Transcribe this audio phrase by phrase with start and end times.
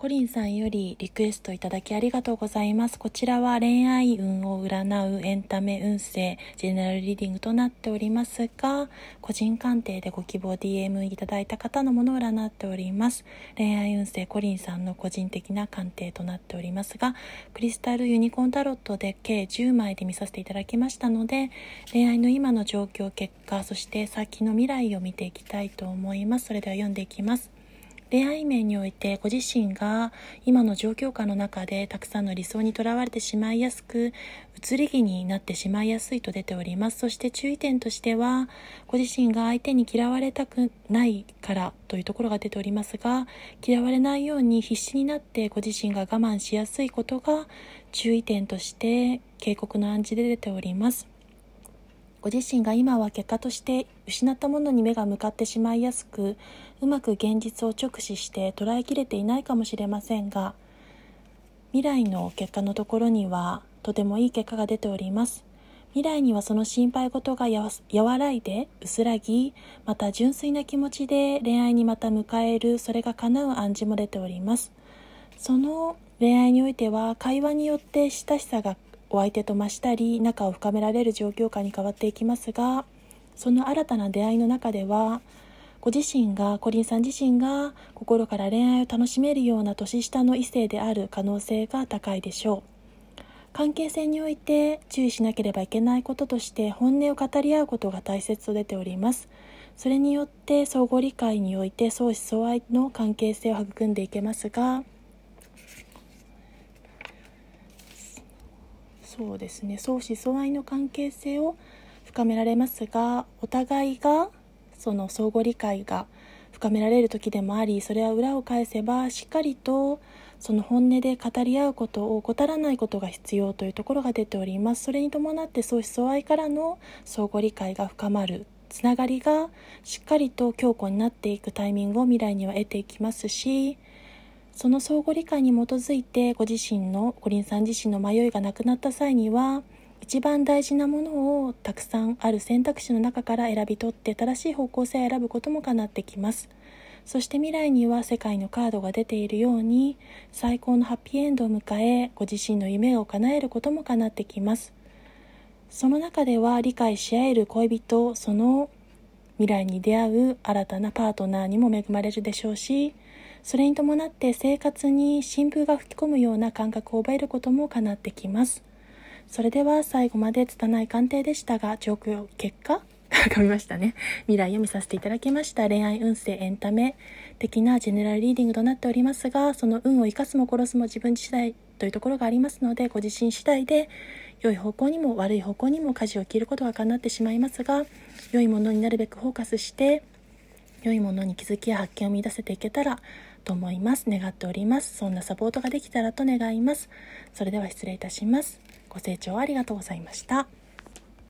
[0.00, 2.98] コリンさんよりリクエストいただきありがとうございます。
[2.98, 8.88] こちらは恋愛運を占うエンタメ運勢、ジェネラルリーディングとなっておりますが、
[9.20, 13.26] 個人鑑定でご希望 DM いただいた方のものを占っております。
[13.58, 17.14] 恋愛運勢コリンさんの個人的な鑑定となっておりますが、
[17.52, 21.50] クリスタルユニコーンタロットで計10枚で見させていただきましたので、
[21.92, 26.46] 恋愛の今の状況、結果、そして先の未来を見ていきたいと思います。
[26.46, 27.59] それでは読んでいきます。
[28.10, 30.12] 恋愛面においてご自身が
[30.44, 34.12] 今の状況下の中でたくさんの理想にとらわれてしまいやすく
[34.60, 36.98] 移り気になってしまいやすいと出ております。
[36.98, 38.48] そして注意点としては
[38.88, 43.28] ご自身が相手に嫌われたくないからというところが出ておりますが
[43.64, 47.46] 嫌われないように必死になってご自身が我慢しやすいことが
[47.92, 51.19] 注意点として警告の暗示で出ております。
[52.22, 56.36] ご自身が今は結果として失ったものに目が向かってしまいやすく
[56.82, 60.54] うまく現実を直視して捉えきれていないかもしれませんが
[61.72, 65.44] 未来の結果のところにはとてもいい結果が出ております。
[65.92, 67.46] 未来にはその心配事が
[67.92, 69.54] 和らいで薄らぎ
[69.86, 74.70] また純粋な気持ちで恋愛にまた迎えるそれが叶う暗示も出ております。
[75.36, 78.76] その恋愛においては会話によって親しさが
[79.10, 82.84] お相手と増したり仲を深められる状況下に変わっていきますが
[83.36, 85.20] その新たな出会いの中では
[85.80, 92.70] ご自身がコリンさん自身が心から恋愛を楽しめるような年下の異性である可能性が高いでしょう。
[93.54, 99.28] 関係性において注意しなければいけないこととして本音を語り合うことが大切と出ております。
[99.74, 104.84] それによって相互理解において相思相愛の関係性を育んでいけますが
[109.20, 109.76] そうですね。
[109.76, 111.54] 相思相愛の関係性を
[112.06, 114.30] 深められますがお互いが
[114.78, 116.06] その相互理解が
[116.52, 120.00] 深められる時でもありそれは裏を返せばしっかりと
[120.38, 124.84] その本音で語り合うことを怠らないことが必要というところが出ております。
[124.84, 129.50] それに伴って相思相愛からの相互理解が深まるつながりが
[129.84, 133.76] しっかりと強固になっていくタイミングを未来には得ていきますし
[134.52, 139.62] その相互理解に基づいてご自身のコリンさん自身の迷いがなくなった際には
[140.00, 146.48] 一番大事なものをたくさんある選択肢の中から選び取って正しい方向性を選ぶこともかなってきます。
[147.04, 149.96] そして未来には世界のカードが出ているように
[150.32, 154.72] 最高のハッピーエンドを迎えご自身の夢を叶えることもかなってきます。
[155.70, 158.68] その中では理解し合える恋人その
[159.38, 162.94] 未来に出会う新たなパートナーにも恵まれるでしょうし
[163.42, 168.62] それに伴って生活に新風が吹き込むような感覚を覚えることも叶ってきます。
[169.28, 172.82] それでは最後まで拙い鑑定でしたが状況結果？
[173.10, 173.94] 噛みましたね。
[174.22, 175.68] 未来を見させていただきました。
[175.68, 176.94] 恋愛運勢エンタメ
[177.38, 183.88] 的なジェネラルリーディングとなっておりますがその運を生かすも殺すも自分次第というところがありますのでご自身次第で
[184.42, 187.84] 良い方向にも悪い方向にも舵を切ることが叶ってしまいますが
[188.32, 190.02] 良いものになるべくフォーカスして
[190.82, 192.98] 良いものに気づきや発見を見出せていけたら
[193.44, 194.04] と思います。
[194.08, 194.96] 願っております。
[194.96, 196.88] そんなサポートができたらと願います。
[197.32, 198.60] それでは失礼いたします。
[198.88, 200.59] ご清聴ありがとうございました。